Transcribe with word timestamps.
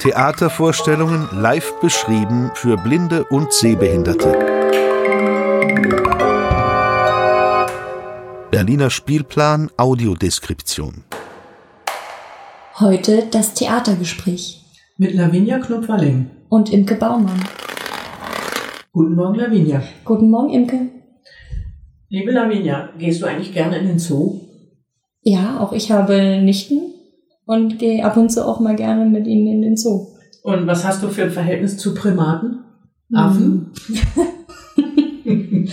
Theatervorstellungen 0.00 1.28
live 1.32 1.78
beschrieben 1.80 2.50
für 2.54 2.76
Blinde 2.78 3.24
und 3.24 3.52
Sehbehinderte. 3.52 4.32
Berliner 8.50 8.88
Spielplan 8.88 9.70
Audiodeskription. 9.76 11.04
Heute 12.78 13.26
das 13.30 13.52
Theatergespräch. 13.52 14.64
Mit 14.96 15.14
Lavinia 15.14 15.58
Knopf-Walling. 15.58 16.30
Und 16.48 16.72
Imke 16.72 16.94
Baumann. 16.94 17.44
Guten 18.92 19.14
Morgen, 19.14 19.34
Lavinia. 19.34 19.82
Guten 20.04 20.30
Morgen, 20.30 20.50
Imke. 20.50 20.88
Liebe 22.08 22.32
Lavinia, 22.32 22.88
gehst 22.98 23.20
du 23.20 23.26
eigentlich 23.26 23.52
gerne 23.52 23.78
in 23.78 23.86
den 23.86 23.98
Zoo? 23.98 24.40
Ja, 25.22 25.60
auch 25.60 25.72
ich 25.72 25.92
habe 25.92 26.40
Nichten 26.42 26.90
und 27.50 27.80
gehe 27.80 28.04
ab 28.04 28.16
und 28.16 28.30
zu 28.30 28.46
auch 28.46 28.60
mal 28.60 28.76
gerne 28.76 29.06
mit 29.06 29.26
ihnen 29.26 29.48
in 29.48 29.62
den 29.62 29.76
Zoo. 29.76 30.06
Und 30.44 30.68
was 30.68 30.84
hast 30.84 31.02
du 31.02 31.08
für 31.08 31.24
ein 31.24 31.32
Verhältnis 31.32 31.76
zu 31.78 31.94
Primaten? 31.94 32.60
Affen? 33.12 33.72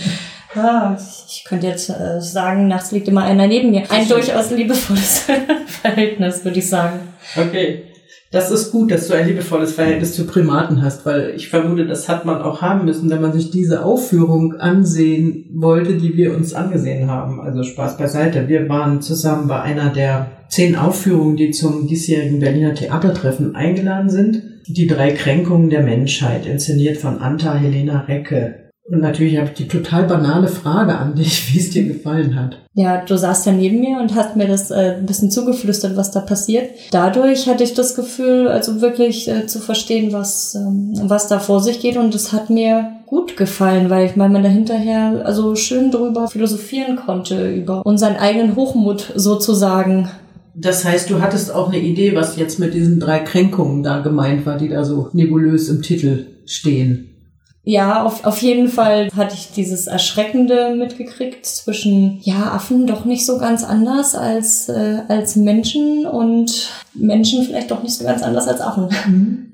ja, 0.56 0.98
ich 1.28 1.44
könnte 1.44 1.68
jetzt 1.68 1.88
äh, 1.88 2.20
sagen, 2.20 2.66
nachts 2.66 2.90
liegt 2.90 3.06
immer 3.06 3.22
einer 3.22 3.46
neben 3.46 3.70
mir. 3.70 3.88
Ein 3.92 4.08
durchaus 4.08 4.50
liebevolles 4.50 5.26
Verhältnis, 5.66 6.44
würde 6.44 6.58
ich 6.58 6.68
sagen. 6.68 6.98
Okay. 7.36 7.84
Das 8.30 8.50
ist 8.50 8.72
gut, 8.72 8.90
dass 8.90 9.08
du 9.08 9.14
ein 9.14 9.26
liebevolles 9.26 9.72
Verhältnis 9.72 10.14
zu 10.14 10.26
Primaten 10.26 10.82
hast, 10.82 11.06
weil 11.06 11.32
ich 11.34 11.48
vermute, 11.48 11.86
das 11.86 12.08
hat 12.08 12.24
man 12.24 12.42
auch 12.42 12.60
haben 12.60 12.84
müssen, 12.84 13.08
wenn 13.10 13.22
man 13.22 13.32
sich 13.32 13.50
diese 13.50 13.84
Aufführung 13.84 14.54
ansehen 14.54 15.46
wollte, 15.54 15.94
die 15.94 16.16
wir 16.16 16.34
uns 16.34 16.52
angesehen 16.52 17.10
haben. 17.10 17.40
Also 17.40 17.62
Spaß 17.62 17.96
beiseite. 17.96 18.48
Wir 18.48 18.68
waren 18.68 19.00
zusammen 19.00 19.48
bei 19.48 19.60
einer 19.62 19.90
der 19.90 20.30
zehn 20.48 20.76
Aufführungen, 20.76 21.36
die 21.36 21.50
zum 21.50 21.86
diesjährigen 21.86 22.40
Berliner 22.40 22.74
Theatertreffen 22.74 23.54
eingeladen 23.54 24.10
sind. 24.10 24.42
Die 24.66 24.86
drei 24.86 25.12
Kränkungen 25.12 25.70
der 25.70 25.82
Menschheit, 25.82 26.44
inszeniert 26.44 26.98
von 26.98 27.18
Anta 27.20 27.54
Helena 27.54 28.00
Recke. 28.02 28.67
Und 28.90 29.00
natürlich 29.00 29.36
habe 29.36 29.48
ich 29.48 29.54
die 29.54 29.68
total 29.68 30.04
banale 30.04 30.48
Frage 30.48 30.96
an 30.96 31.14
dich, 31.14 31.48
wie 31.52 31.58
es 31.58 31.70
dir 31.70 31.84
gefallen 31.84 32.34
hat. 32.34 32.58
Ja, 32.74 33.04
du 33.04 33.18
saßt 33.18 33.46
ja 33.46 33.52
neben 33.52 33.80
mir 33.80 33.98
und 34.00 34.14
hast 34.14 34.36
mir 34.36 34.46
das 34.46 34.70
äh, 34.70 34.96
ein 34.98 35.06
bisschen 35.06 35.30
zugeflüstert, 35.30 35.96
was 35.96 36.10
da 36.10 36.20
passiert. 36.20 36.70
Dadurch 36.90 37.48
hatte 37.48 37.64
ich 37.64 37.74
das 37.74 37.94
Gefühl, 37.94 38.48
also 38.48 38.80
wirklich 38.80 39.28
äh, 39.28 39.46
zu 39.46 39.58
verstehen, 39.58 40.12
was, 40.12 40.54
ähm, 40.54 40.92
was 41.02 41.28
da 41.28 41.38
vor 41.38 41.60
sich 41.60 41.80
geht. 41.80 41.96
Und 41.96 42.14
es 42.14 42.32
hat 42.32 42.48
mir 42.48 42.92
gut 43.04 43.36
gefallen, 43.36 43.90
weil 43.90 44.06
ich 44.06 44.16
meine, 44.16 44.32
man 44.32 44.42
da 44.42 44.48
hinterher 44.48 45.22
also 45.24 45.54
schön 45.54 45.90
drüber 45.90 46.28
philosophieren 46.28 46.96
konnte, 46.96 47.52
über 47.52 47.84
unseren 47.84 48.16
eigenen 48.16 48.56
Hochmut 48.56 49.12
sozusagen. 49.16 50.08
Das 50.54 50.84
heißt, 50.84 51.10
du 51.10 51.20
hattest 51.20 51.54
auch 51.54 51.68
eine 51.68 51.78
Idee, 51.78 52.14
was 52.14 52.36
jetzt 52.36 52.58
mit 52.58 52.74
diesen 52.74 53.00
drei 53.00 53.20
Kränkungen 53.20 53.82
da 53.82 54.00
gemeint 54.00 54.46
war, 54.46 54.56
die 54.56 54.68
da 54.68 54.84
so 54.84 55.08
nebulös 55.12 55.68
im 55.68 55.82
Titel 55.82 56.26
stehen. 56.46 57.17
Ja, 57.70 58.02
auf, 58.02 58.24
auf 58.24 58.40
jeden 58.40 58.68
Fall 58.68 59.10
hatte 59.14 59.34
ich 59.34 59.52
dieses 59.52 59.88
Erschreckende 59.88 60.74
mitgekriegt 60.74 61.44
zwischen, 61.44 62.18
ja, 62.22 62.50
Affen 62.50 62.86
doch 62.86 63.04
nicht 63.04 63.26
so 63.26 63.36
ganz 63.36 63.62
anders 63.62 64.14
als, 64.14 64.70
äh, 64.70 65.02
als 65.08 65.36
Menschen 65.36 66.06
und 66.06 66.70
Menschen 66.94 67.44
vielleicht 67.44 67.70
doch 67.70 67.82
nicht 67.82 67.94
so 67.94 68.04
ganz 68.06 68.22
anders 68.22 68.48
als 68.48 68.62
Affen. 68.62 68.88
Mhm. 69.06 69.52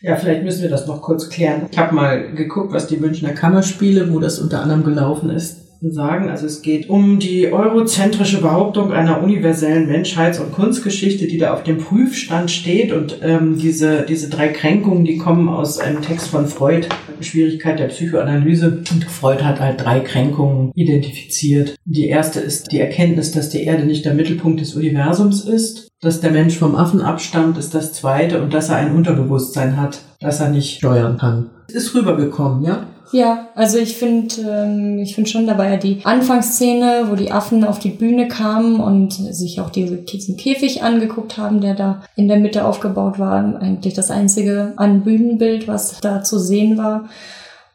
Ja, 0.00 0.14
vielleicht 0.14 0.44
müssen 0.44 0.62
wir 0.62 0.70
das 0.70 0.86
noch 0.86 1.02
kurz 1.02 1.28
klären. 1.28 1.66
Ich 1.72 1.76
habe 1.76 1.92
mal 1.92 2.34
geguckt, 2.34 2.72
was 2.72 2.86
die 2.86 2.98
Münchner 2.98 3.32
Kammerspiele, 3.32 4.12
wo 4.12 4.20
das 4.20 4.38
unter 4.38 4.62
anderem 4.62 4.84
gelaufen 4.84 5.30
ist, 5.30 5.69
sagen. 5.88 6.28
Also 6.28 6.46
es 6.46 6.60
geht 6.62 6.90
um 6.90 7.18
die 7.18 7.52
eurozentrische 7.52 8.40
Behauptung 8.40 8.92
einer 8.92 9.22
universellen 9.22 9.88
Menschheits- 9.88 10.38
und 10.38 10.52
Kunstgeschichte, 10.52 11.26
die 11.26 11.38
da 11.38 11.54
auf 11.54 11.62
dem 11.62 11.78
Prüfstand 11.78 12.50
steht. 12.50 12.92
Und 12.92 13.18
ähm, 13.22 13.56
diese, 13.58 14.04
diese 14.06 14.28
drei 14.28 14.48
Kränkungen, 14.48 15.04
die 15.04 15.16
kommen 15.16 15.48
aus 15.48 15.78
einem 15.78 16.02
Text 16.02 16.28
von 16.28 16.46
Freud, 16.46 16.86
Schwierigkeit 17.20 17.78
der 17.78 17.86
Psychoanalyse. 17.86 18.82
Und 18.92 19.04
Freud 19.04 19.42
hat 19.42 19.60
halt 19.60 19.82
drei 19.82 20.00
Kränkungen 20.00 20.72
identifiziert. 20.74 21.76
Die 21.86 22.08
erste 22.08 22.40
ist 22.40 22.70
die 22.72 22.80
Erkenntnis, 22.80 23.32
dass 23.32 23.48
die 23.48 23.64
Erde 23.64 23.84
nicht 23.84 24.04
der 24.04 24.14
Mittelpunkt 24.14 24.60
des 24.60 24.74
Universums 24.74 25.44
ist. 25.44 25.88
Dass 26.02 26.20
der 26.20 26.30
Mensch 26.30 26.56
vom 26.56 26.76
Affen 26.76 27.00
abstammt, 27.00 27.58
ist 27.58 27.74
das 27.74 27.92
zweite. 27.92 28.42
Und 28.42 28.52
dass 28.52 28.68
er 28.68 28.76
ein 28.76 28.94
Unterbewusstsein 28.94 29.76
hat, 29.78 30.00
das 30.20 30.40
er 30.40 30.50
nicht 30.50 30.76
steuern 30.76 31.16
kann. 31.16 31.50
Ist 31.68 31.94
rübergekommen, 31.94 32.64
ja? 32.64 32.86
Ja, 33.12 33.48
also 33.56 33.78
ich 33.78 33.96
finde, 33.96 34.34
ähm, 34.40 34.98
ich 35.00 35.14
finde 35.14 35.30
schon 35.30 35.46
dabei 35.46 35.70
ja 35.70 35.76
die 35.76 36.00
Anfangsszene, 36.04 37.06
wo 37.08 37.16
die 37.16 37.32
Affen 37.32 37.64
auf 37.64 37.80
die 37.80 37.90
Bühne 37.90 38.28
kamen 38.28 38.78
und 38.78 39.12
sich 39.12 39.60
auch 39.60 39.70
diese, 39.70 39.96
diesen 39.96 40.36
Käfig 40.36 40.82
angeguckt 40.82 41.36
haben, 41.36 41.60
der 41.60 41.74
da 41.74 42.02
in 42.14 42.28
der 42.28 42.38
Mitte 42.38 42.64
aufgebaut 42.64 43.18
war, 43.18 43.60
eigentlich 43.60 43.94
das 43.94 44.10
einzige 44.10 44.74
an 44.76 45.02
Bühnenbild, 45.02 45.66
was 45.66 45.98
da 46.00 46.22
zu 46.22 46.38
sehen 46.38 46.78
war 46.78 47.08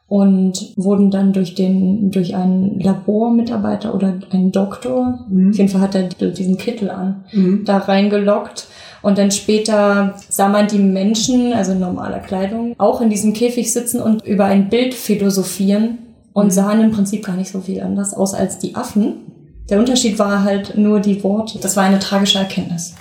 und 0.07 0.73
wurden 0.75 1.09
dann 1.09 1.33
durch 1.33 1.55
den 1.55 2.11
durch 2.11 2.35
einen 2.35 2.79
Labormitarbeiter 2.79 3.95
oder 3.95 4.13
einen 4.29 4.51
Doktor, 4.51 5.25
mhm. 5.29 5.49
auf 5.49 5.57
jeden 5.57 5.69
Fall 5.69 5.81
hat 5.81 5.95
er 5.95 6.03
diesen 6.03 6.57
Kittel 6.57 6.91
an, 6.91 7.23
mhm. 7.31 7.63
da 7.65 7.77
reingelockt 7.77 8.67
und 9.01 9.17
dann 9.17 9.31
später 9.31 10.15
sah 10.29 10.49
man 10.49 10.67
die 10.67 10.79
Menschen, 10.79 11.53
also 11.53 11.73
in 11.73 11.79
normaler 11.79 12.19
Kleidung, 12.19 12.73
auch 12.77 13.01
in 13.01 13.09
diesem 13.09 13.33
Käfig 13.33 13.71
sitzen 13.71 14.01
und 14.01 14.25
über 14.25 14.45
ein 14.45 14.69
Bild 14.69 14.93
philosophieren 14.93 15.99
und 16.33 16.47
mhm. 16.47 16.51
sahen 16.51 16.81
im 16.81 16.91
Prinzip 16.91 17.23
gar 17.23 17.35
nicht 17.35 17.51
so 17.51 17.61
viel 17.61 17.81
anders 17.81 18.13
aus 18.13 18.33
als 18.33 18.59
die 18.59 18.75
Affen. 18.75 19.13
Der 19.69 19.79
Unterschied 19.79 20.19
war 20.19 20.43
halt 20.43 20.77
nur 20.77 20.99
die 20.99 21.23
Worte. 21.23 21.57
Das 21.59 21.75
war 21.75 21.83
eine 21.83 21.97
tragische 21.97 22.37
Erkenntnis. 22.37 22.93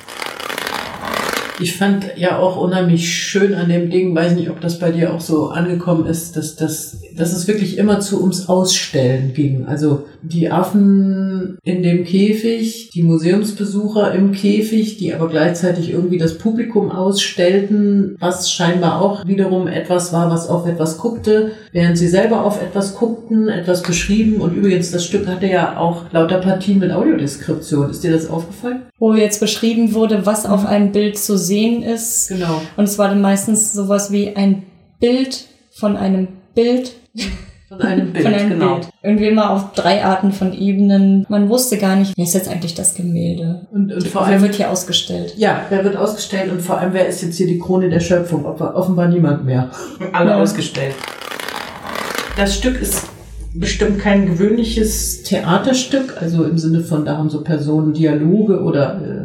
Ich 1.61 1.77
fand 1.77 2.17
ja 2.17 2.39
auch 2.39 2.57
unheimlich 2.57 3.09
schön 3.09 3.55
an 3.55 3.69
dem 3.69 3.89
Ding, 3.89 4.15
weiß 4.15 4.35
nicht, 4.35 4.51
ob 4.51 4.61
das 4.61 4.81
bei 4.81 4.91
dir 4.91 5.15
auch 5.15 5.21
so 5.21 5.49
angekommen 5.49 6.07
ist, 6.07 6.37
dass, 6.37 6.57
dass, 6.57 7.01
dass 7.17 7.33
es 7.33 7.47
wirklich 7.47 7.79
immer 7.79 8.01
zu 8.01 8.21
ums 8.21 8.49
Ausstellen 8.49 9.33
ging. 9.35 9.65
Also 9.67 10.05
die 10.23 10.51
Affen 10.51 11.59
in 11.63 11.83
dem 11.83 12.05
Käfig, 12.05 12.91
die 12.93 13.03
Museumsbesucher 13.03 14.13
im 14.15 14.33
Käfig, 14.33 14.97
die 14.97 15.15
aber 15.15 15.29
gleichzeitig 15.29 15.91
irgendwie 15.91 16.19
das 16.19 16.39
Publikum 16.39 16.91
ausstellten, 16.91 18.17
was 18.19 18.51
scheinbar 18.51 19.01
auch 19.01 19.27
wiederum 19.27 19.69
etwas 19.69 20.13
war, 20.13 20.31
was 20.31 20.49
auf 20.49 20.67
etwas 20.67 20.99
guckte, 20.99 21.53
während 21.73 21.99
sie 21.99 22.09
selber 22.09 22.45
auf 22.45 22.61
etwas 22.61 22.97
guckten, 22.97 23.49
etwas 23.49 23.83
beschrieben. 23.83 24.41
Und 24.41 24.57
übrigens, 24.57 24.91
das 24.91 25.05
Stück 25.05 25.27
hatte 25.29 25.47
ja 25.47 25.77
auch 25.79 26.13
lauter 26.13 26.39
Partien 26.39 26.79
mit 26.79 26.91
Audiodeskription. 26.91 27.91
Ist 27.91 28.03
dir 28.03 28.13
das 28.13 28.29
aufgefallen? 28.29 28.83
Wo 28.99 29.15
jetzt 29.15 29.41
beschrieben 29.41 29.95
wurde, 29.95 30.27
was 30.27 30.47
auf 30.47 30.67
einem 30.67 30.91
Bild 30.93 31.19
zu 31.19 31.37
sehen 31.45 31.83
ist. 31.83 32.29
Genau. 32.29 32.61
Und 32.77 32.85
es 32.85 32.99
war 32.99 33.09
dann 33.09 33.21
meistens 33.21 33.73
sowas 33.73 34.11
wie 34.11 34.35
ein 34.35 34.65
Bild 35.01 35.47
von 35.71 35.97
einem 35.97 36.29
Bild. 36.55 36.93
Von 37.69 37.81
einem 37.81 38.13
Bild, 38.13 38.25
von 38.25 38.35
einem 38.35 38.51
genau. 38.51 38.75
Bild. 38.77 38.89
Irgendwie 39.03 39.29
immer 39.29 39.51
auf 39.51 39.73
drei 39.73 40.05
Arten 40.05 40.33
von 40.33 40.53
Ebenen. 40.53 41.27
Man 41.29 41.49
wusste 41.49 41.79
gar 41.79 41.97
nicht, 41.97 42.15
wer 42.17 42.25
ist 42.25 42.35
jetzt 42.35 42.49
eigentlich 42.49 42.75
das 42.75 42.95
Gemälde? 42.95 43.67
Und, 43.71 43.93
und 43.93 44.07
vor 44.09 44.27
wer 44.29 44.41
wird 44.41 44.55
hier 44.55 44.71
ausgestellt? 44.71 45.35
Ja, 45.37 45.67
wer 45.69 45.85
wird 45.85 45.97
ausgestellt 45.97 46.51
und 46.51 46.63
vor 46.63 46.79
allem, 46.79 46.93
wer 46.93 47.07
ist 47.07 47.23
jetzt 47.23 47.37
hier 47.37 47.47
die 47.47 47.59
Krone 47.59 47.89
der 47.91 48.01
Schöpfung? 48.01 48.45
Offenbar 48.45 49.09
niemand 49.09 49.45
mehr. 49.45 49.71
Alle 50.13 50.31
ja. 50.31 50.43
ausgestellt. 50.43 50.95
Das 52.37 52.55
Stück 52.55 52.81
ist 52.81 53.07
bestimmt 53.55 54.01
kein 54.01 54.27
gewöhnliches 54.27 55.23
Theaterstück, 55.23 56.21
also 56.21 56.45
im 56.45 56.59
Sinne 56.59 56.81
von, 56.81 57.05
da 57.05 57.17
haben 57.17 57.31
so 57.31 57.43
Personen 57.43 57.93
Dialoge 57.93 58.61
oder 58.61 59.01
äh, 59.01 59.24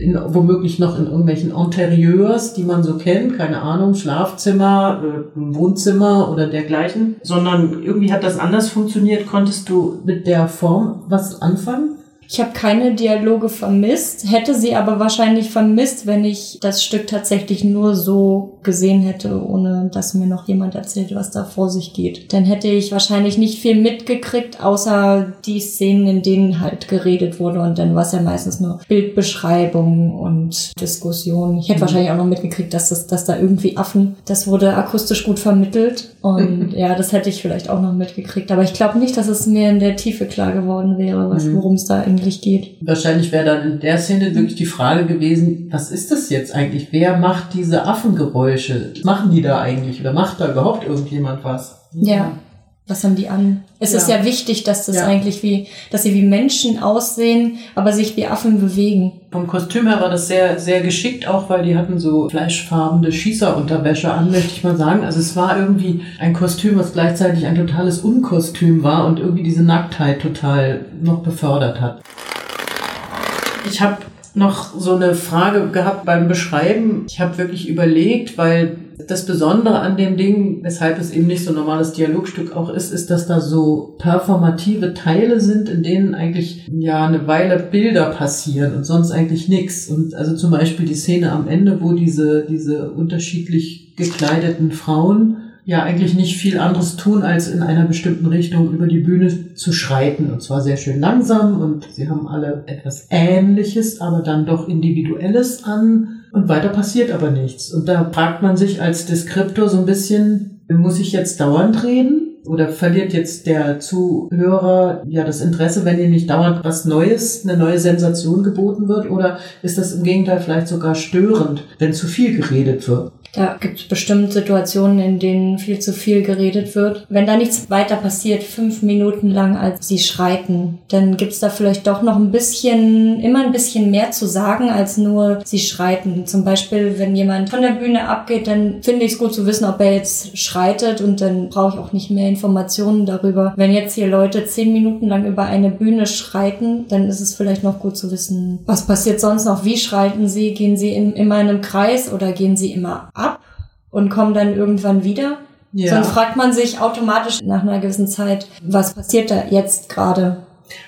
in, 0.00 0.18
womöglich 0.28 0.78
noch 0.78 0.98
in 0.98 1.06
irgendwelchen 1.06 1.50
Interieurs, 1.50 2.54
die 2.54 2.64
man 2.64 2.82
so 2.82 2.96
kennt, 2.96 3.36
keine 3.36 3.62
Ahnung, 3.62 3.94
Schlafzimmer, 3.94 5.02
äh, 5.02 5.20
Wohnzimmer 5.34 6.30
oder 6.32 6.46
dergleichen, 6.46 7.16
sondern 7.22 7.82
irgendwie 7.82 8.12
hat 8.12 8.24
das 8.24 8.38
anders 8.38 8.68
funktioniert. 8.68 9.26
Konntest 9.26 9.68
du 9.68 10.00
mit 10.04 10.26
der 10.26 10.48
Form 10.48 11.04
was 11.08 11.42
anfangen? 11.42 11.97
Ich 12.30 12.40
habe 12.40 12.50
keine 12.52 12.94
Dialoge 12.94 13.48
vermisst, 13.48 14.30
hätte 14.30 14.54
sie 14.54 14.74
aber 14.74 15.00
wahrscheinlich 15.00 15.50
vermisst, 15.50 16.06
wenn 16.06 16.26
ich 16.26 16.58
das 16.60 16.84
Stück 16.84 17.06
tatsächlich 17.06 17.64
nur 17.64 17.94
so 17.94 18.58
gesehen 18.62 19.00
hätte, 19.00 19.42
ohne 19.42 19.88
dass 19.92 20.12
mir 20.12 20.26
noch 20.26 20.46
jemand 20.46 20.74
erzählt, 20.74 21.14
was 21.14 21.30
da 21.30 21.44
vor 21.44 21.70
sich 21.70 21.94
geht. 21.94 22.34
Dann 22.34 22.44
hätte 22.44 22.68
ich 22.68 22.92
wahrscheinlich 22.92 23.38
nicht 23.38 23.60
viel 23.60 23.80
mitgekriegt, 23.80 24.62
außer 24.62 25.32
die 25.46 25.58
Szenen, 25.60 26.06
in 26.06 26.22
denen 26.22 26.60
halt 26.60 26.88
geredet 26.88 27.40
wurde 27.40 27.60
und 27.60 27.78
dann 27.78 27.94
war 27.94 28.02
es 28.02 28.12
ja 28.12 28.20
meistens 28.20 28.60
nur 28.60 28.80
Bildbeschreibung 28.88 30.18
und 30.18 30.78
Diskussion. 30.78 31.58
Ich 31.58 31.70
hätte 31.70 31.78
mhm. 31.78 31.82
wahrscheinlich 31.82 32.10
auch 32.10 32.16
noch 32.16 32.26
mitgekriegt, 32.26 32.74
dass, 32.74 32.90
das, 32.90 33.06
dass 33.06 33.24
da 33.24 33.38
irgendwie 33.38 33.78
Affen, 33.78 34.16
das 34.26 34.46
wurde 34.46 34.74
akustisch 34.74 35.24
gut 35.24 35.38
vermittelt 35.38 36.14
und 36.20 36.72
ja, 36.76 36.94
das 36.94 37.12
hätte 37.12 37.30
ich 37.30 37.40
vielleicht 37.40 37.70
auch 37.70 37.80
noch 37.80 37.94
mitgekriegt. 37.94 38.52
Aber 38.52 38.62
ich 38.62 38.74
glaube 38.74 38.98
nicht, 38.98 39.16
dass 39.16 39.28
es 39.28 39.46
mir 39.46 39.70
in 39.70 39.80
der 39.80 39.96
Tiefe 39.96 40.26
klar 40.26 40.52
geworden 40.52 40.98
wäre, 40.98 41.30
was, 41.30 41.44
mhm. 41.44 41.56
worum 41.56 41.74
es 41.74 41.86
da 41.86 42.02
eigentlich 42.18 42.40
geht. 42.40 42.76
Wahrscheinlich 42.80 43.32
wäre 43.32 43.44
dann 43.44 43.72
in 43.72 43.80
der 43.80 43.98
Szene 43.98 44.34
wirklich 44.34 44.56
die 44.56 44.66
Frage 44.66 45.06
gewesen, 45.06 45.68
was 45.70 45.90
ist 45.90 46.10
das 46.10 46.30
jetzt 46.30 46.54
eigentlich? 46.54 46.88
Wer 46.90 47.16
macht 47.16 47.54
diese 47.54 47.84
Affengeräusche? 47.86 48.92
Was 48.94 49.04
machen 49.04 49.30
die 49.30 49.42
da 49.42 49.60
eigentlich? 49.60 50.00
Oder 50.00 50.12
macht 50.12 50.40
da 50.40 50.50
überhaupt 50.50 50.86
irgendjemand 50.86 51.44
was? 51.44 51.88
Ja. 51.92 52.32
Was 52.90 53.04
haben 53.04 53.16
die 53.16 53.28
an? 53.28 53.64
Es 53.80 53.92
Ja. 53.92 53.98
ist 53.98 54.08
ja 54.08 54.24
wichtig, 54.24 54.64
dass 54.64 54.86
das 54.86 54.96
Ja. 54.96 55.06
eigentlich 55.06 55.42
wie, 55.42 55.66
dass 55.90 56.04
sie 56.04 56.14
wie 56.14 56.22
Menschen 56.22 56.82
aussehen, 56.82 57.58
aber 57.74 57.92
sich 57.92 58.16
wie 58.16 58.26
Affen 58.26 58.60
bewegen. 58.60 59.12
Vom 59.30 59.46
Kostüm 59.46 59.86
her 59.88 60.00
war 60.00 60.08
das 60.08 60.26
sehr, 60.26 60.58
sehr 60.58 60.80
geschickt, 60.80 61.28
auch 61.28 61.50
weil 61.50 61.64
die 61.64 61.76
hatten 61.76 61.98
so 61.98 62.30
fleischfarbene 62.30 63.12
Schießerunterwäsche 63.12 64.10
an, 64.10 64.30
möchte 64.30 64.52
ich 64.54 64.64
mal 64.64 64.76
sagen. 64.78 65.04
Also 65.04 65.20
es 65.20 65.36
war 65.36 65.58
irgendwie 65.58 66.00
ein 66.18 66.32
Kostüm, 66.32 66.78
was 66.78 66.94
gleichzeitig 66.94 67.44
ein 67.44 67.56
totales 67.56 67.98
Unkostüm 67.98 68.82
war 68.82 69.04
und 69.06 69.20
irgendwie 69.20 69.42
diese 69.42 69.62
Nacktheit 69.62 70.22
total 70.22 70.86
noch 71.02 71.18
befördert 71.18 71.82
hat. 71.82 72.00
Ich 73.70 73.82
habe 73.82 73.98
noch 74.38 74.78
so 74.78 74.94
eine 74.94 75.14
Frage 75.14 75.68
gehabt 75.70 76.06
beim 76.06 76.28
Beschreiben. 76.28 77.04
Ich 77.08 77.20
habe 77.20 77.38
wirklich 77.38 77.68
überlegt, 77.68 78.38
weil 78.38 78.76
das 79.06 79.26
Besondere 79.26 79.78
an 79.80 79.96
dem 79.96 80.16
Ding, 80.16 80.62
weshalb 80.62 80.98
es 80.98 81.10
eben 81.12 81.26
nicht 81.26 81.44
so 81.44 81.50
ein 81.50 81.56
normales 81.56 81.92
Dialogstück 81.92 82.56
auch 82.56 82.70
ist, 82.70 82.92
ist, 82.92 83.10
dass 83.10 83.26
da 83.26 83.40
so 83.40 83.96
performative 83.98 84.94
Teile 84.94 85.40
sind, 85.40 85.68
in 85.68 85.82
denen 85.82 86.14
eigentlich 86.14 86.68
ja 86.70 87.06
eine 87.06 87.26
Weile 87.26 87.58
Bilder 87.58 88.10
passieren 88.10 88.74
und 88.74 88.84
sonst 88.84 89.12
eigentlich 89.12 89.48
nichts. 89.48 89.88
Und 89.88 90.14
also 90.14 90.34
zum 90.34 90.50
Beispiel 90.50 90.86
die 90.86 90.94
Szene 90.94 91.32
am 91.32 91.48
Ende, 91.48 91.80
wo 91.80 91.92
diese, 91.92 92.46
diese 92.48 92.90
unterschiedlich 92.90 93.94
gekleideten 93.96 94.72
Frauen 94.72 95.36
ja 95.68 95.82
eigentlich 95.82 96.14
nicht 96.14 96.38
viel 96.38 96.58
anderes 96.58 96.96
tun, 96.96 97.22
als 97.22 97.48
in 97.48 97.62
einer 97.62 97.84
bestimmten 97.84 98.24
Richtung 98.24 98.72
über 98.72 98.86
die 98.86 99.00
Bühne 99.00 99.54
zu 99.54 99.74
schreiten. 99.74 100.30
Und 100.30 100.42
zwar 100.42 100.62
sehr 100.62 100.78
schön 100.78 100.98
langsam 100.98 101.60
und 101.60 101.86
sie 101.92 102.08
haben 102.08 102.26
alle 102.26 102.64
etwas 102.64 103.06
Ähnliches, 103.10 104.00
aber 104.00 104.20
dann 104.20 104.46
doch 104.46 104.66
Individuelles 104.66 105.64
an. 105.64 106.20
Und 106.32 106.48
weiter 106.48 106.70
passiert 106.70 107.10
aber 107.10 107.30
nichts. 107.30 107.70
Und 107.70 107.86
da 107.86 108.08
fragt 108.10 108.40
man 108.40 108.56
sich 108.56 108.80
als 108.80 109.04
Deskriptor 109.04 109.68
so 109.68 109.80
ein 109.80 109.84
bisschen, 109.84 110.62
muss 110.70 110.98
ich 110.98 111.12
jetzt 111.12 111.38
dauernd 111.38 111.84
reden? 111.84 112.27
Oder 112.46 112.68
verliert 112.68 113.12
jetzt 113.12 113.46
der 113.46 113.80
Zuhörer 113.80 115.02
ja 115.06 115.24
das 115.24 115.40
Interesse, 115.40 115.84
wenn 115.84 115.98
ihm 115.98 116.10
nicht 116.10 116.30
dauernd 116.30 116.64
was 116.64 116.84
Neues, 116.84 117.46
eine 117.46 117.58
neue 117.58 117.78
Sensation 117.78 118.42
geboten 118.42 118.88
wird? 118.88 119.10
Oder 119.10 119.38
ist 119.62 119.78
das 119.78 119.92
im 119.92 120.02
Gegenteil 120.02 120.40
vielleicht 120.40 120.68
sogar 120.68 120.94
störend, 120.94 121.64
wenn 121.78 121.92
zu 121.92 122.06
viel 122.06 122.36
geredet 122.40 122.88
wird? 122.88 123.12
Da 123.34 123.56
gibt 123.60 123.78
es 123.78 123.84
bestimmt 123.86 124.32
Situationen, 124.32 125.00
in 125.00 125.18
denen 125.18 125.58
viel 125.58 125.78
zu 125.78 125.92
viel 125.92 126.22
geredet 126.22 126.74
wird. 126.74 127.06
Wenn 127.10 127.26
da 127.26 127.36
nichts 127.36 127.68
weiter 127.68 127.96
passiert, 127.96 128.42
fünf 128.42 128.82
Minuten 128.82 129.30
lang, 129.30 129.56
als 129.56 129.86
sie 129.86 129.98
schreiten, 129.98 130.78
dann 130.88 131.16
gibt's 131.16 131.38
da 131.38 131.50
vielleicht 131.50 131.86
doch 131.86 132.02
noch 132.02 132.16
ein 132.16 132.30
bisschen, 132.30 133.20
immer 133.20 133.44
ein 133.44 133.52
bisschen 133.52 133.90
mehr 133.90 134.12
zu 134.12 134.26
sagen, 134.26 134.70
als 134.70 134.96
nur 134.96 135.40
sie 135.44 135.58
schreiten. 135.58 136.26
Zum 136.26 136.44
Beispiel, 136.44 136.98
wenn 136.98 137.14
jemand 137.14 137.50
von 137.50 137.60
der 137.60 137.72
Bühne 137.72 138.08
abgeht, 138.08 138.46
dann 138.46 138.82
finde 138.82 139.04
ich 139.04 139.12
es 139.12 139.18
gut 139.18 139.34
zu 139.34 139.46
wissen, 139.46 139.66
ob 139.66 139.78
er 139.80 139.94
jetzt 139.94 140.36
schreitet 140.38 141.02
und 141.02 141.20
dann 141.20 141.50
brauche 141.50 141.76
ich 141.76 141.80
auch 141.80 141.92
nicht 141.92 142.10
mehr 142.10 142.27
Informationen 142.28 143.06
darüber. 143.06 143.54
Wenn 143.56 143.72
jetzt 143.72 143.94
hier 143.94 144.06
Leute 144.06 144.44
zehn 144.44 144.72
Minuten 144.72 145.08
lang 145.08 145.26
über 145.26 145.44
eine 145.44 145.70
Bühne 145.70 146.06
schreiten, 146.06 146.86
dann 146.88 147.08
ist 147.08 147.20
es 147.20 147.34
vielleicht 147.34 147.64
noch 147.64 147.80
gut 147.80 147.96
zu 147.96 148.10
wissen, 148.10 148.60
was 148.66 148.86
passiert 148.86 149.20
sonst 149.20 149.44
noch, 149.44 149.64
wie 149.64 149.76
schreiten 149.76 150.28
sie, 150.28 150.54
gehen 150.54 150.76
sie 150.76 150.94
in, 150.94 151.14
immer 151.14 151.40
in 151.40 151.48
einem 151.48 151.60
Kreis 151.60 152.12
oder 152.12 152.32
gehen 152.32 152.56
sie 152.56 152.72
immer 152.72 153.10
ab 153.14 153.40
und 153.90 154.08
kommen 154.10 154.34
dann 154.34 154.54
irgendwann 154.54 155.04
wieder. 155.04 155.38
Sonst 155.72 156.08
fragt 156.08 156.36
man 156.36 156.52
sich 156.52 156.80
automatisch 156.80 157.40
nach 157.42 157.62
einer 157.62 157.78
gewissen 157.78 158.08
Zeit, 158.08 158.46
was 158.62 158.94
passiert 158.94 159.30
da 159.30 159.44
jetzt 159.50 159.88
gerade? 159.88 160.38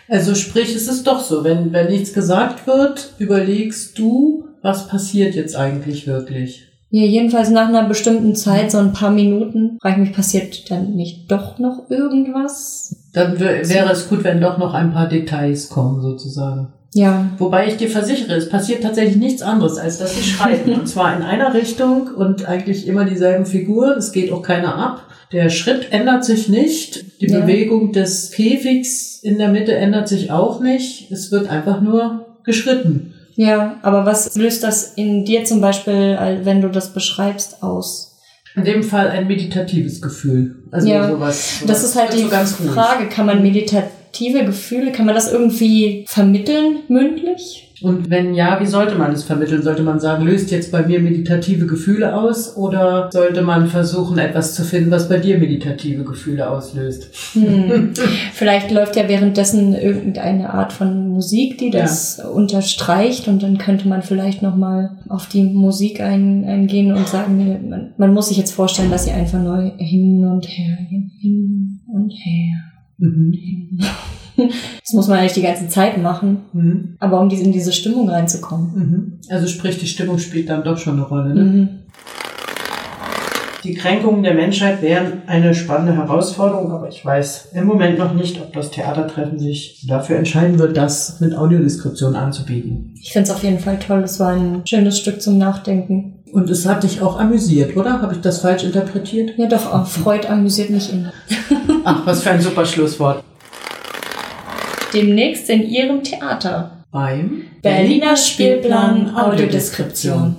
Also 0.08 0.34
sprich, 0.34 0.74
es 0.74 0.88
ist 0.88 1.06
doch 1.06 1.20
so, 1.20 1.44
wenn, 1.44 1.72
wenn 1.72 1.88
nichts 1.88 2.12
gesagt 2.12 2.66
wird, 2.66 3.14
überlegst 3.18 3.98
du, 3.98 4.48
was 4.62 4.88
passiert 4.88 5.34
jetzt 5.34 5.56
eigentlich 5.56 6.06
wirklich? 6.06 6.69
Ja, 6.92 7.04
jedenfalls 7.04 7.50
nach 7.50 7.68
einer 7.68 7.84
bestimmten 7.88 8.34
Zeit, 8.34 8.70
so 8.72 8.78
ein 8.78 8.92
paar 8.92 9.10
Minuten, 9.12 9.78
frage 9.80 9.94
ich 10.02 10.08
mich, 10.08 10.16
passiert 10.16 10.70
dann 10.70 10.94
nicht 10.96 11.30
doch 11.30 11.58
noch 11.58 11.88
irgendwas? 11.88 12.96
Dann 13.12 13.38
wär- 13.38 13.68
wäre 13.68 13.92
es 13.92 14.08
gut, 14.08 14.24
wenn 14.24 14.40
doch 14.40 14.58
noch 14.58 14.74
ein 14.74 14.92
paar 14.92 15.08
Details 15.08 15.68
kommen, 15.68 16.00
sozusagen. 16.00 16.68
Ja, 16.92 17.26
Wobei 17.38 17.68
ich 17.68 17.76
dir 17.76 17.88
versichere, 17.88 18.34
es 18.34 18.48
passiert 18.48 18.82
tatsächlich 18.82 19.16
nichts 19.16 19.42
anderes, 19.42 19.78
als 19.78 19.98
dass 19.98 20.16
sie 20.16 20.22
schreiten. 20.24 20.72
und 20.72 20.88
zwar 20.88 21.16
in 21.16 21.22
einer 21.22 21.54
Richtung 21.54 22.08
und 22.16 22.48
eigentlich 22.48 22.88
immer 22.88 23.04
dieselben 23.04 23.46
Figuren. 23.46 23.96
Es 23.96 24.10
geht 24.10 24.32
auch 24.32 24.42
keiner 24.42 24.74
ab. 24.74 25.02
Der 25.32 25.48
Schritt 25.50 25.92
ändert 25.92 26.24
sich 26.24 26.48
nicht. 26.48 27.20
Die 27.20 27.26
Ja. 27.28 27.40
Bewegung 27.42 27.92
des 27.92 28.32
Käfigs 28.32 29.20
in 29.22 29.38
der 29.38 29.50
Mitte 29.50 29.72
ändert 29.74 30.08
sich 30.08 30.32
auch 30.32 30.60
nicht. 30.60 31.12
Es 31.12 31.30
wird 31.30 31.48
einfach 31.48 31.80
nur 31.80 32.26
geschritten. 32.42 33.14
Ja, 33.40 33.76
aber 33.80 34.04
was 34.04 34.34
löst 34.36 34.62
das 34.62 34.92
in 34.96 35.24
dir 35.24 35.44
zum 35.44 35.62
Beispiel, 35.62 36.18
wenn 36.42 36.60
du 36.60 36.68
das 36.68 36.92
beschreibst, 36.92 37.62
aus? 37.62 38.18
In 38.54 38.64
dem 38.64 38.82
Fall 38.82 39.08
ein 39.08 39.26
meditatives 39.26 40.02
Gefühl. 40.02 40.64
Also 40.70 40.88
Ja, 40.88 41.08
sowas, 41.08 41.60
sowas. 41.60 41.66
Das 41.66 41.84
ist 41.84 41.96
halt 41.96 42.12
so 42.12 42.18
die 42.18 42.24
ruhig. 42.24 42.72
Frage, 42.74 43.08
kann 43.08 43.24
man 43.24 43.42
meditative 44.10 44.44
Gefühle, 44.44 44.92
kann 44.92 45.06
man 45.06 45.14
das 45.14 45.32
irgendwie 45.32 46.04
vermitteln, 46.08 46.80
mündlich? 46.88 47.66
Und 47.82 48.10
wenn 48.10 48.34
ja, 48.34 48.60
wie 48.60 48.66
sollte 48.66 48.94
man 48.94 49.10
es 49.12 49.22
vermitteln? 49.22 49.62
Sollte 49.62 49.82
man 49.82 49.98
sagen, 49.98 50.26
löst 50.26 50.50
jetzt 50.50 50.70
bei 50.70 50.86
mir 50.86 51.00
meditative 51.00 51.64
Gefühle 51.64 52.14
aus? 52.14 52.54
Oder 52.54 53.08
sollte 53.10 53.40
man 53.40 53.68
versuchen, 53.68 54.18
etwas 54.18 54.54
zu 54.54 54.64
finden, 54.64 54.90
was 54.90 55.08
bei 55.08 55.16
dir 55.16 55.38
meditative 55.38 56.04
Gefühle 56.04 56.50
auslöst? 56.50 57.08
Hm. 57.32 57.94
Vielleicht 58.34 58.70
läuft 58.70 58.96
ja 58.96 59.08
währenddessen 59.08 59.74
irgendeine 59.74 60.52
Art 60.52 60.74
von 60.74 61.08
Musik, 61.08 61.56
die 61.56 61.70
das 61.70 62.20
unterstreicht 62.22 63.28
und 63.28 63.42
dann 63.42 63.56
könnte 63.56 63.88
man 63.88 64.02
vielleicht 64.02 64.42
nochmal 64.42 64.98
auf 65.08 65.26
die 65.26 65.44
Musik 65.44 66.00
ein, 66.00 66.44
eingehen 66.44 66.92
und 66.92 67.08
sagen, 67.08 67.68
man, 67.70 67.94
man 67.96 68.12
muss 68.12 68.28
sich 68.28 68.36
jetzt 68.36 68.52
vorstellen, 68.52 68.90
dass 68.90 69.04
sie 69.04 69.12
einfach 69.12 69.42
neu 69.42 69.70
hin 69.78 70.24
und 70.26 70.46
her 70.46 70.76
hin 71.20 71.80
und 71.86 72.10
her. 72.10 72.70
Mhm. 73.00 73.80
Das 74.36 74.94
muss 74.94 75.06
man 75.08 75.18
eigentlich 75.18 75.34
die 75.34 75.42
ganze 75.42 75.68
Zeit 75.68 76.00
machen, 76.00 76.38
Mhm. 76.54 76.96
aber 76.98 77.20
um 77.20 77.28
diese, 77.28 77.42
in 77.44 77.52
diese 77.52 77.72
Stimmung 77.72 78.08
reinzukommen. 78.08 78.70
Mhm. 78.74 79.12
Also 79.28 79.46
sprich, 79.48 79.76
die 79.78 79.86
Stimmung 79.86 80.18
spielt 80.18 80.48
dann 80.48 80.64
doch 80.64 80.78
schon 80.78 80.94
eine 80.94 81.02
Rolle. 81.02 81.34
Ne? 81.34 81.44
Mhm. 81.44 81.68
Die 83.64 83.74
Kränkungen 83.74 84.22
der 84.22 84.32
Menschheit 84.32 84.80
wären 84.80 85.22
eine 85.26 85.54
spannende 85.54 85.94
Herausforderung, 85.94 86.72
aber 86.72 86.88
ich 86.88 87.04
weiß 87.04 87.50
im 87.52 87.66
Moment 87.66 87.98
noch 87.98 88.14
nicht, 88.14 88.40
ob 88.40 88.54
das 88.54 88.70
Theatertreffen 88.70 89.38
sich 89.38 89.84
dafür 89.86 90.16
entscheiden 90.16 90.58
wird, 90.58 90.74
das 90.78 91.20
mit 91.20 91.36
Audiodeskription 91.36 92.16
anzubieten. 92.16 92.94
Ich 93.02 93.12
finde 93.12 93.28
es 93.28 93.34
auf 93.36 93.42
jeden 93.42 93.58
Fall 93.58 93.78
toll. 93.78 94.00
Es 94.02 94.18
war 94.18 94.30
ein 94.32 94.62
schönes 94.66 94.98
Stück 94.98 95.20
zum 95.20 95.36
Nachdenken. 95.36 96.14
Und 96.32 96.48
es 96.48 96.64
hat 96.66 96.84
dich 96.84 97.02
auch 97.02 97.20
amüsiert, 97.20 97.76
oder? 97.76 98.00
Habe 98.00 98.14
ich 98.14 98.22
das 98.22 98.38
falsch 98.40 98.64
interpretiert? 98.64 99.32
Ja, 99.36 99.46
doch, 99.46 99.70
auch 99.70 99.86
Freud 99.86 100.26
amüsiert 100.26 100.70
mich 100.70 100.90
immer. 100.90 101.12
Ach, 101.84 102.06
was 102.06 102.22
für 102.22 102.30
ein 102.30 102.40
super 102.40 102.66
Schlusswort. 102.66 103.22
Demnächst 104.92 105.48
in 105.48 105.68
Ihrem 105.68 106.02
Theater. 106.02 106.72
Beim 106.90 107.44
Berliner 107.62 108.16
Spielplan 108.16 109.14
Audiodeskription. 109.14 110.36